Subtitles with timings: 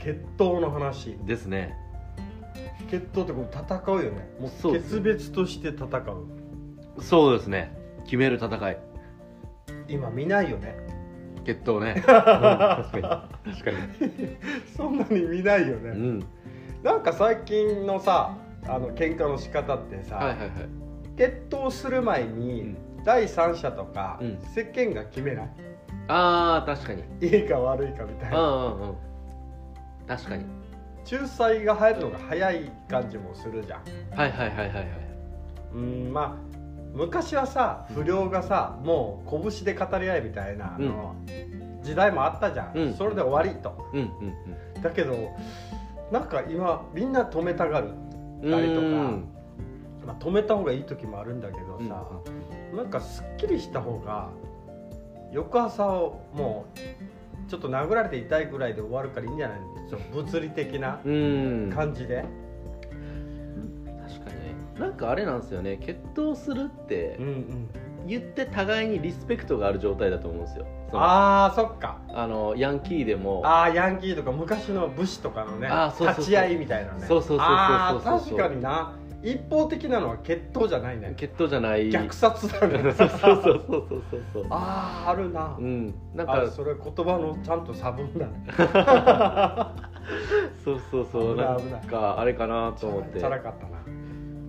[0.00, 1.16] 決闘の話。
[1.26, 1.76] ですね。
[2.90, 4.28] 決闘ってこう戦うよね。
[4.40, 7.02] もう決別として戦う。
[7.02, 7.76] そうですね。
[8.04, 8.78] 決める戦い。
[9.88, 10.74] 今見ないよね。
[11.44, 13.02] 決闘ね、 うん確かに。
[13.02, 13.70] 確か
[14.76, 16.24] そんなに見ないよに、ね、うん、
[16.82, 18.36] なんか最近のさ
[18.68, 20.50] あの喧嘩の仕方ってさ、はいはいはい。
[21.16, 22.76] 決闘する前に、うん。
[23.04, 24.38] 第三者とか、うん。
[24.54, 25.50] 世間が決めない。
[26.08, 27.04] ああ確かに。
[27.20, 28.38] いいか悪いかみたいな。
[28.38, 29.09] うんうんうん
[30.10, 30.44] 確かに。
[31.10, 33.82] 仲裁が入るのが早い感じもするじゃん。
[34.16, 34.86] はいはいはいはいはい。
[35.72, 36.50] うんまあ
[36.92, 41.14] 昔はさ不良がさもう拳で語り合いみたいなあの、
[41.84, 42.94] 時代もあったじゃん、うん。
[42.94, 43.88] それで終わりと。
[43.92, 45.14] うんうんだけど
[46.10, 47.90] なんか今みんな止めたがる、
[48.42, 49.28] うん誰とかうん。
[50.06, 52.08] まあ、止めた方がいい時もあるんだけどさ、
[52.74, 54.30] なんかすっきりした方が
[55.30, 56.78] 翌朝をもう
[57.50, 61.72] ちょっと殴られて痛いぐらいで終わるからいいんじゃないの物理的なうん。
[61.74, 62.24] 感じで、
[64.08, 64.36] 確かに。
[64.36, 65.76] ねなんかあれなんですよね。
[65.78, 67.68] 決闘するってうんうん、
[68.06, 70.66] 言って互いにリスペクトがある状態だと思うんですよ。
[70.92, 71.98] あーそっか。
[72.08, 73.42] あのヤンキーでも。
[73.44, 75.68] あーヤンキーとか昔の武士とかのね
[76.00, 77.04] 立ち会いみたいなね。
[77.08, 77.46] そうそうそうそうそう。
[77.48, 81.14] あー確かにな一方的なのは決闘じゃないね。
[81.16, 81.90] 決闘じゃない。
[81.90, 82.92] 虐殺だね。
[82.92, 84.22] そうそうそうそうそうそう。
[84.32, 85.94] そうあああるな、うん。
[86.14, 88.44] なんあかそれ言葉のちゃんと差分だね。
[90.64, 91.36] そうそうそう。
[91.36, 93.20] なんかあれかなと思って。
[93.20, 93.66] チャラかった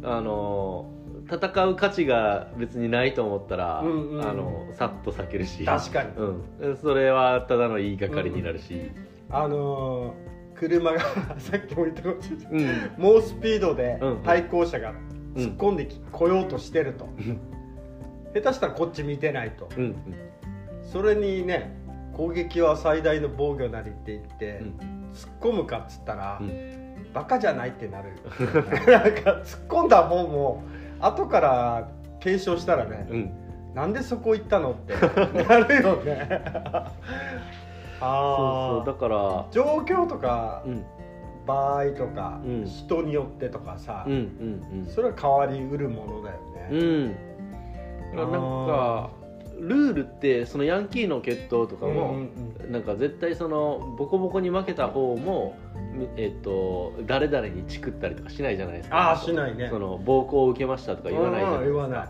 [0.07, 0.17] な。
[0.17, 0.85] あの
[1.29, 4.21] 戦う価値が別にないと思ったら、うんうん。
[4.27, 5.65] あのさっと避けるし。
[5.65, 6.09] 確かに。
[6.61, 8.91] うん、それはただの言いがかりになるし、
[9.29, 10.30] あのー
[10.61, 10.99] 車が
[11.39, 13.03] さっきも言ったかもしれないうん。
[13.03, 14.93] 猛スピードでうん対向車が
[15.35, 17.05] 突っ込んでき、来ようとしてると。
[17.05, 17.39] うん。
[18.33, 19.69] 下手したらこっち見てないと。
[19.75, 19.95] うんうん。
[20.83, 21.75] それにね
[22.13, 24.61] 攻撃は最大の防御なりって言って、
[25.13, 27.11] 突っ込むかっつったら、うん。
[27.13, 28.09] バカじゃないってなる
[28.87, 30.63] なんか突っ込んだ方も
[30.99, 33.31] 後から検証したらね、うん。
[33.73, 34.93] なんでそこ行ったのって
[35.43, 36.41] なるよね
[38.01, 40.83] そうあそうだから状況とか、うん。
[41.45, 42.65] 場合とか、うん。
[42.65, 44.15] 人によってとかさ、うんう
[44.83, 46.39] んそれは変わりうるものだよ
[46.71, 47.17] うんね、
[48.11, 48.17] うん。
[48.17, 49.09] だからなんか
[49.59, 52.11] ルールってそのヤンキーの決闘とかうんも、
[52.63, 52.71] うん。
[52.71, 55.55] なんか絶対そのボコボコに負けた方も
[56.17, 58.97] えっと誰々にチクったりとかしないじゃないですか。
[58.97, 59.67] ああしないね。
[59.69, 61.71] その暴行を受けましたとか言わないじゃないですか。
[61.71, 62.09] うん言わない。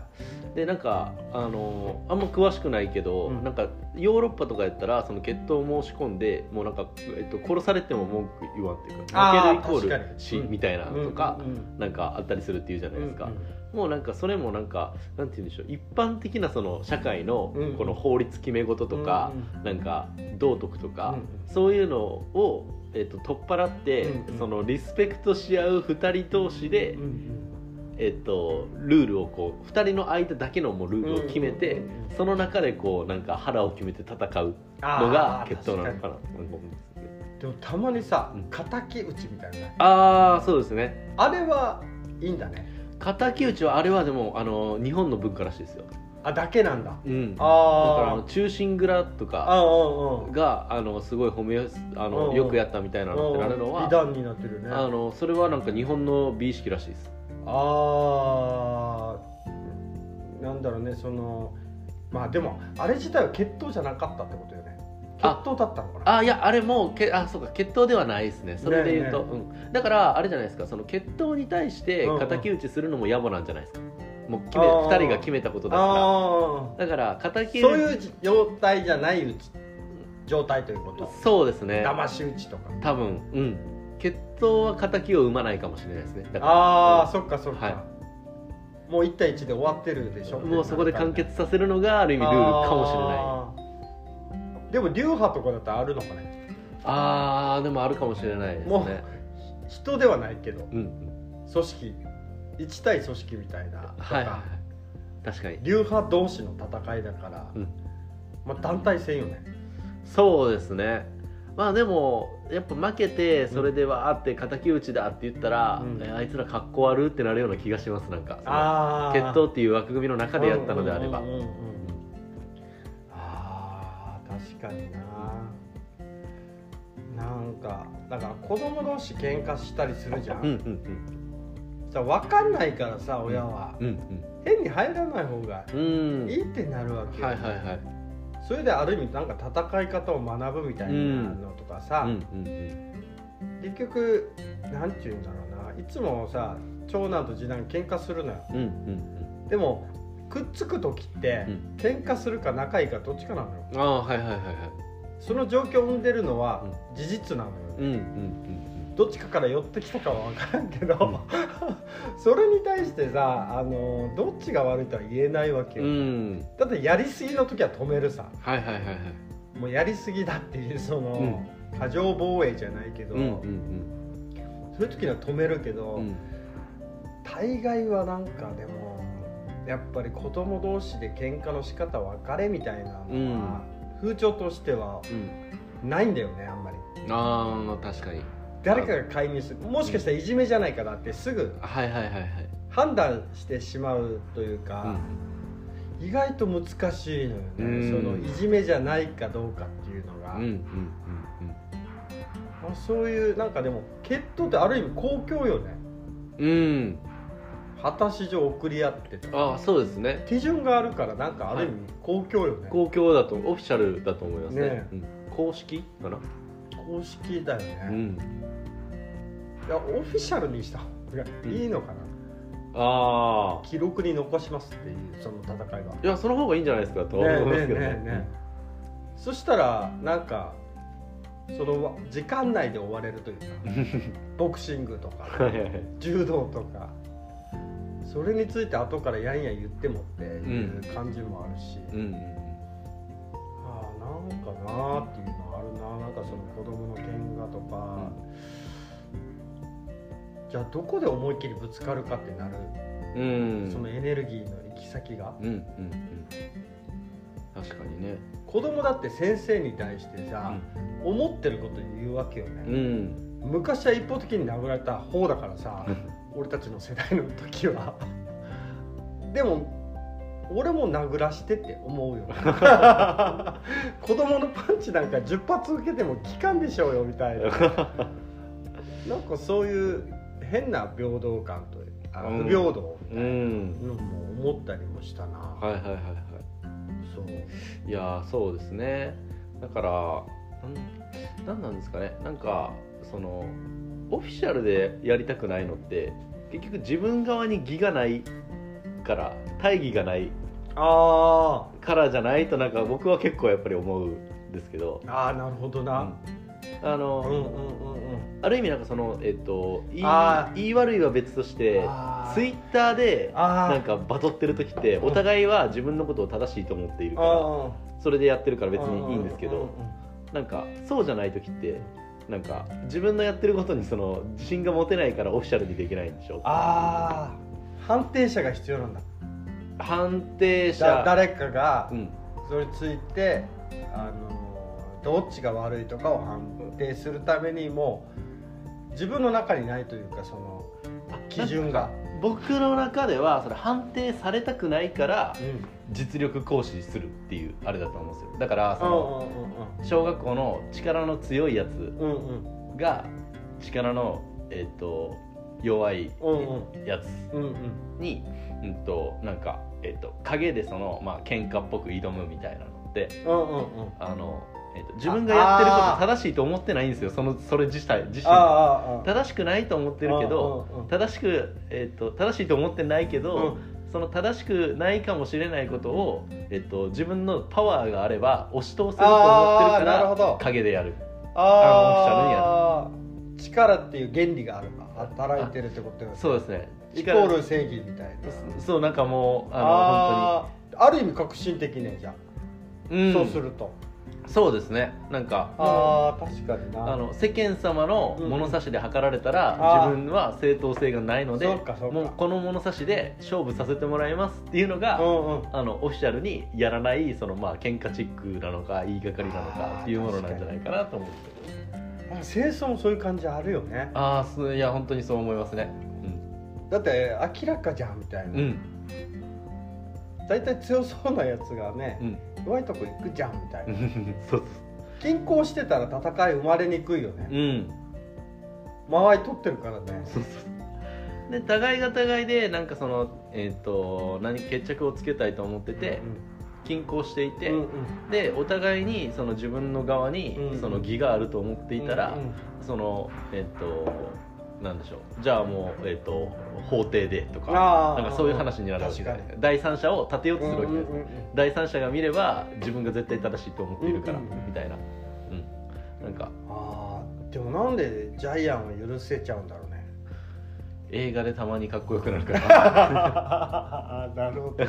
[0.54, 3.42] でなんかあのあんま詳しくないけど、うん。
[3.42, 13.76] なんかヨーロッパとかやったらその決闘を申し込んでもうなんか、えっと、殺されても文句言わんっていうか負けるイコール死みたいなのとか、うんうんなんかあったりするっていうじゃないですか、うんうん。
[13.76, 17.74] もうなんかそれもなんかなんて言うんでしょう一般的なその社会のうん。
[17.74, 21.52] この法律決め事とか、うんなんか道徳とか、うん。
[21.52, 24.38] そういうのを、えっと取っ払って、うんうん。
[24.38, 27.42] そのリスペクトし合う2人同士で、うんうん。
[27.98, 36.14] えっと、ルールをこう2人の間だけのもうルールを決めて、うんうんうんその中でこうなんか腹を決めて戦うあのがー決闘なのかな。
[36.16, 38.44] 確と思うんですねでもたまにさうん。
[38.50, 41.14] 敵討ちみたいなああそうですね。
[41.16, 41.82] あれは
[42.20, 42.68] いいんだね。
[42.98, 45.84] 敵討ちはあれはでもあの日本の文化らしいですよ、
[46.24, 46.96] あだけなんだ。
[47.04, 52.26] うん、だからああの忠臣蔵とあかあうんうんがあのすごい褒めあうんうん。
[52.28, 54.68] のよくやったみたいなのってなるのは美談になってるね。
[54.70, 57.10] あのそれはなんか日本の美意識らしいです。
[57.46, 60.42] あー。
[60.42, 61.54] なんだろうねその
[62.10, 64.76] まあでもあれ自体は決闘じゃなかったってことよね。
[65.16, 66.16] 決あ闘だったのかな。
[66.18, 68.58] あいやあれもけあそうか決闘ではないですね。
[68.58, 70.66] それで言うと、ねうん、だからあれじゃないですか。
[70.66, 72.28] その決闘に対してうんうん。
[72.28, 73.80] 敵討ちするのも野暮なんじゃないですか
[74.32, 74.88] もう決めあー。
[74.88, 79.50] 2人が決めたことだかあらだからあ敵そういう状態じゃない討ち
[80.26, 81.12] 状態ということ。
[81.22, 81.84] そうですね。
[81.86, 82.70] 騙し討ちとか。
[82.80, 83.58] 多分うん。
[83.98, 86.24] 決闘は敵を生まないかもしれないですね。
[86.40, 87.84] ああ、そっかそっか、は
[88.88, 90.40] もう1対1で終わってるでしょ。
[90.40, 94.72] もうそこで完結させるのがある意味ルールかもしれない。
[94.72, 96.48] でも流派とかだったらあるのかね。
[96.84, 99.04] あーでもあるかもしれないですもうね
[99.68, 100.64] 人ではないけど。
[100.64, 100.90] うん。
[101.52, 101.94] 組織
[102.58, 104.32] 1対組織みたいなとか、はいはい。
[104.32, 104.62] はい
[105.24, 105.62] 確かに。
[105.62, 107.68] 流派同士の戦いだから、うん。
[108.44, 109.40] まあ、団体戦よね。
[110.04, 111.06] そうですね。
[111.56, 116.02] まあでもやっぱ負けてそれでわーって敵討ちだって言ったら、うん。
[116.02, 119.12] えあいつらかっこ悪ってなるような気がしますなんか。
[119.14, 121.48] 決闘っていう枠組みの中でやったのであれば、うんうんうんうん
[123.12, 124.98] あー確かにな。
[127.16, 131.21] なんかだから子供同士喧嘩したりするじゃん、うんうん
[131.92, 133.98] さ分かんないからさ親は、うん
[134.44, 135.80] 変に入らない方がうん。
[135.80, 137.80] うんいいってなるわけよ、はいはいはい。
[138.48, 142.10] それである意味なんか戦い方を学ぶみたいなのとかさ、うん。
[142.40, 142.92] うんうん
[143.60, 144.32] 結局
[144.72, 145.36] なんて言うんだろ
[145.72, 145.80] うな。
[145.80, 146.56] いつもさ
[146.88, 148.38] 長男と次男喧嘩するのよ。
[148.50, 149.86] うんうんでも
[150.28, 151.74] くっつく時って、うん。
[151.76, 153.64] 喧嘩するか仲いいかどっちかなのよ。
[153.76, 154.44] あはいはいはいはい。
[155.20, 156.64] その状況を生んでるのは
[156.96, 162.18] 事実なのよ、うんうんうんどっちかから寄ってきたかは分からんけど、うん。
[162.18, 165.90] それに対してさあのどっちが悪いとは言えないわけよ、うん。
[165.90, 168.26] うんだってやりすぎの時は止めるさ。
[168.40, 168.90] はいはいはいは
[169.56, 169.58] い。
[169.58, 171.78] もうやりすぎだっていうその、うん。
[171.78, 173.88] 過剰防衛じゃないけど、うんうん
[174.74, 176.00] そういう時には止めるけど、うん。
[176.00, 176.16] うん
[177.24, 178.98] 大概はなんかでも
[179.64, 183.62] やっぱり子供同士で喧嘩の仕方別れみたいなのは、
[184.00, 185.88] 風潮としてはうん。
[185.88, 186.76] ないんだよねあんまり。
[187.10, 188.22] ああ確かに
[188.62, 189.60] 誰かが介入する。
[189.60, 192.28] もしかしたらいじめじゃないかなってすぐはいはいはいはい。
[192.70, 194.96] 判断してしまうというか、
[196.00, 198.02] 意外と難しいのよね、うん。
[198.02, 200.58] そのいじめじゃないかどうかっていうのが、うんうんうん
[202.62, 205.74] まあそういうなんかでも決闘ってある意味公共よね。
[206.38, 206.48] うん。
[206.48, 206.98] うん
[207.82, 209.38] 果たし状送り合ってとか。
[209.38, 210.24] ああそうですね。
[210.28, 214.68] 基準があるからなんかある意味公共よね、公共だとオフィシャルだと思いますね。
[214.68, 215.04] ねうん。
[215.34, 216.18] 公式かな？
[216.86, 218.18] 公式だよね、うん。
[218.18, 218.41] い
[219.68, 220.78] やオフィシャルにした。
[220.78, 220.84] 方
[221.16, 221.94] がいいのかな、
[222.74, 225.94] ああ記録に残しますっていうその戦いは。
[226.02, 227.80] いやその方がいいんじゃないですかと思いますけど。
[227.80, 228.42] ねえねえ
[229.16, 230.52] そしたらなんか
[231.56, 233.44] その時間内で終われるというか
[234.36, 235.28] ボクシングとか
[236.00, 236.88] 柔道とか
[238.04, 242.14] それについて後からやんや言ってもっていう感じもあるし、うんうん
[243.64, 248.10] ああなんかなーっていうのはあるななんかその子供の喧嘩とか、
[250.52, 252.54] じゃあどこで思いっきりぶつかるかってなる、
[253.16, 253.20] う
[253.66, 253.70] ん。
[253.72, 255.34] そのエネルギーの行き先が。
[255.40, 255.64] うんうんうん。
[257.54, 258.18] 確かにね。
[258.46, 260.52] 子供だって先生に対してさ、
[261.02, 263.50] 思ってること言うわけよね、うん。
[263.50, 265.86] 昔は一方的に殴られた方だからさ
[266.36, 267.94] 俺たちの世代の時は。
[269.32, 269.72] でも
[270.54, 272.26] 俺も殴らしてって思うよ。
[274.02, 277.44] 子供のパンチなんか10発受けても効かんでしょうよみたいな。
[279.08, 281.78] なんかそういう変な平等感と
[282.12, 286.02] あうん不平等みうたいんなのも思ったりもしたな、はいはいはいはい。
[287.14, 287.88] そう。
[287.88, 289.14] いやーそうですね。
[289.60, 290.24] だから
[291.46, 292.16] なんなんですかね。
[292.24, 292.72] なんか
[293.10, 293.44] その
[294.10, 296.12] オフィシャルでやりたくないのって
[296.50, 298.22] 結局自分側に義がない
[299.04, 300.30] から大義がない
[300.74, 306.12] あからじゃないとなんか僕は結構やっぱり思うんですけど、ーあーなるほどな、
[306.82, 308.22] あの、うん、うんうんうん。
[308.42, 310.06] ある意味なんかそのえっと言い
[310.54, 311.88] 言い悪いは別として
[312.34, 317.70] ツイッターでなんかバトってる時ってお互いは自分のことを正しいと思っているからあ
[318.00, 319.70] それでやってるからー別にいいんですけど
[320.32, 321.80] なんかそうじゃない時って
[322.28, 327.52] なんか自分のやってることにその自信が持てないからオフィシャルにできないんでしょああ
[327.86, 329.00] 判定者が必要なんだ。
[329.78, 332.08] 判定だ者誰かがうん。
[332.48, 333.44] それについて、
[333.94, 334.31] あの
[335.02, 338.06] どっちが悪いとかを判定するためにも
[338.92, 340.64] 自分の中にないというかその
[341.28, 341.90] 基準が、
[342.20, 345.64] 僕の中ではそれ判定されたくないからうん。
[345.90, 348.38] 実力行使するっていうあれだと思うんですよ。
[348.38, 351.92] だからそうんの小学校の力の強いやつ
[352.78, 353.04] が
[353.60, 355.14] 力のえっと
[355.62, 356.10] 弱い
[356.86, 357.54] やつうんうん。
[357.98, 358.24] に
[358.62, 363.92] うんとなんかえっと影でそのまあ喧嘩っぽく挑むみたいなのってうんうんうん。
[363.98, 364.42] あの、
[364.74, 367.10] えっと自分がやってること正しいと思ってないんですよ。
[367.10, 368.24] そのそれ自体自身。
[369.04, 373.72] 正しくないと思ってるけど正しく、えっと正しいと思ってないけど、うん。
[373.92, 380.24] その正しくないかもしれないことを、えっと、自分のパワーがあれば押し通せると思ってるかあーなるほど。
[380.24, 380.94] ら影でやる。
[381.34, 382.90] ああ
[383.36, 386.16] 力っていう原理がある働いてるってことよね。
[386.16, 386.68] そうですね。
[386.94, 388.60] イコール正義みたいな。
[388.60, 390.62] そうなんかもうあのあー。
[390.74, 392.14] ある意味革新的ねじゃあ、
[392.88, 393.70] 本当に、うん、そうすると
[394.26, 394.94] そうですね。
[395.10, 396.92] なんかああ確かにな。
[396.92, 399.90] あの世間様の物差しで測られたら、あー。
[399.90, 405.42] 自分は正当性がないのでもうこの物差しで勝負させてもらいますっていうのが、うんうん。
[405.52, 411.18] あのオフィシャルにやらないそのまあ喧嘩チックなのか言いがかりなのかっていうものなんじゃないかなと思うんで
[412.22, 413.90] すけどあ清掃もそういう感じあるよね。
[413.94, 415.70] ああすいや本当にそう思いますね。
[416.70, 418.58] だって明らかじゃんみたいな、うんうん
[420.28, 422.18] 大体強そうなやつがねうん。
[422.46, 423.74] 弱いとこ行くじゃんみたいな。
[424.28, 424.42] そう
[425.00, 427.26] 均衡してたら戦い生まれにくいよね。
[427.28, 427.70] そううん。
[428.88, 430.00] 間合い取ってるからね。
[430.04, 430.28] そうそ
[431.28, 431.32] う。
[431.32, 436.00] で互いが互いでなんかそのえっ、と何決着をつけたいと思ってて、
[436.64, 437.66] 均衡していて、うんうん。
[438.10, 442.32] でお互いにその自分の側にうんその義があると思っていたら、うんうん。
[442.60, 443.92] そのえっと
[444.62, 445.22] なんでしょう。
[445.22, 446.30] じゃあもう、えっと
[446.68, 454.46] 法廷でとかなんかそういう話になるわけじゃない確か第三者を立てようとするわけです、うんうんうん第三者が見れば自分が絶対正しいと思っているから、うんうんうん。
[454.46, 454.76] みたいな、
[455.30, 456.30] うん、なんか。
[456.48, 459.86] あーでもなんでジャイアンを許せちゃうんだろうね。
[460.90, 462.40] 映画でたまにかっこよくなるから。
[464.04, 464.64] あ なるほど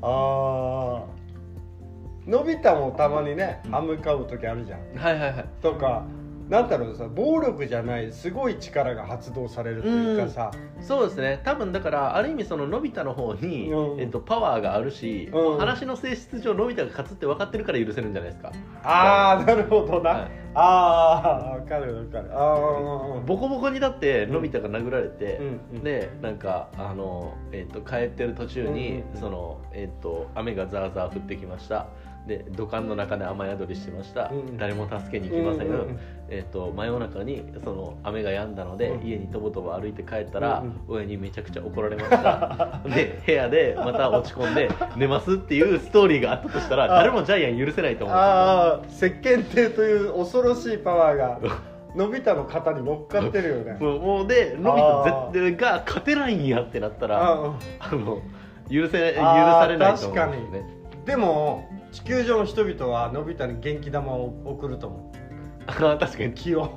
[0.00, 4.80] ああのび太もたまにね歯向かう時あるじゃん。
[4.96, 5.44] はいはいはい。
[5.60, 6.04] とか
[6.48, 11.40] なんだろうさ暴力じゃないすごい力が発動されるというかさ、そうですね。
[11.44, 14.00] 多分だからある意味そののび太の方に、うん。
[14.00, 15.58] えっと、パワーがあるし、うん。
[15.58, 18.52] 話の性質上のび太が勝つって分かってるから許せるんじゃないですか。
[18.82, 20.30] ああなるほどな、はい。
[20.54, 22.30] ああわかるわかる。
[22.32, 25.82] ああボコボコにだってのび太が殴られて、うんうん。
[25.84, 29.20] でなんかあの、えっと帰ってる途中に、うんうん。
[29.20, 31.86] そのえっと雨がザーザー降ってきました
[32.26, 34.38] で土管の中で雨宿りしてました、うん。
[34.40, 36.00] うん誰も助けに行きません、うんうんうん。
[36.28, 39.06] えっと真夜中にその雨が止んだので、うん。
[39.06, 40.66] 家にとぼとぼ歩いて帰ったら、うん。
[40.66, 42.80] うん親にめちゃくちゃ怒られました。
[42.86, 46.88] で部屋でまた落ち込んで寝ますっていうストーリーがあったとしたらあ。
[46.88, 48.16] 誰もジャイアン許せないと思う。
[48.16, 51.40] んああ石鹸亭という恐ろしいパワーが
[51.94, 53.76] のび太の肩に乗っかってるよね。
[53.80, 58.22] もうでのび太絶対が勝てないんやってなったらあの
[58.70, 65.22] 許せ許されないと思うんですよねでも地球上の人々はのび太に元気玉を送ると思う。
[65.66, 66.32] あー確かに。
[66.34, 66.68] 気を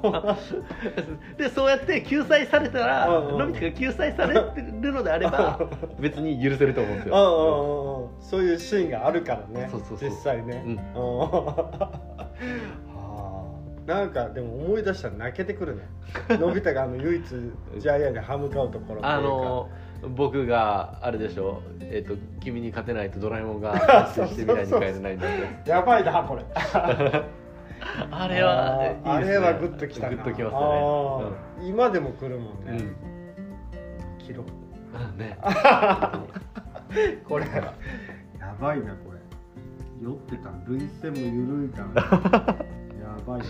[1.37, 5.59] でそうやって救済されたらのび太が救済されてるのであれば
[5.99, 7.15] 別に許せると思うんですよ。
[7.15, 9.67] うんうんそういうシーンがあるからね。
[9.69, 10.09] そうそうそう。
[10.09, 10.63] 実際ね。
[10.65, 10.75] うん。
[13.85, 15.83] なんかでも思い出したら泣けてくるね。
[16.29, 19.09] のび太があの唯一ジャイアンに歯向かうところっていうか。
[19.15, 19.69] あの
[20.09, 21.61] 僕があれでしょ？
[21.81, 23.73] えっ、と君に勝てないとドラえもんが
[24.07, 25.31] 達成して未来に帰れないんだっ
[25.63, 26.43] てやばいなこれ。
[28.11, 30.15] あれはあれはグッときたな。
[30.15, 31.67] グッときましたあー。
[31.67, 32.71] 今でも来るもんね。
[32.73, 32.79] ね、
[34.19, 34.45] 切ろう
[34.97, 35.37] うんね。
[37.27, 37.73] これや
[38.59, 39.15] ばいなこれ。
[40.01, 40.49] 酔ってた。
[40.67, 42.03] 涙腺も緩いから。
[42.99, 43.45] やばいな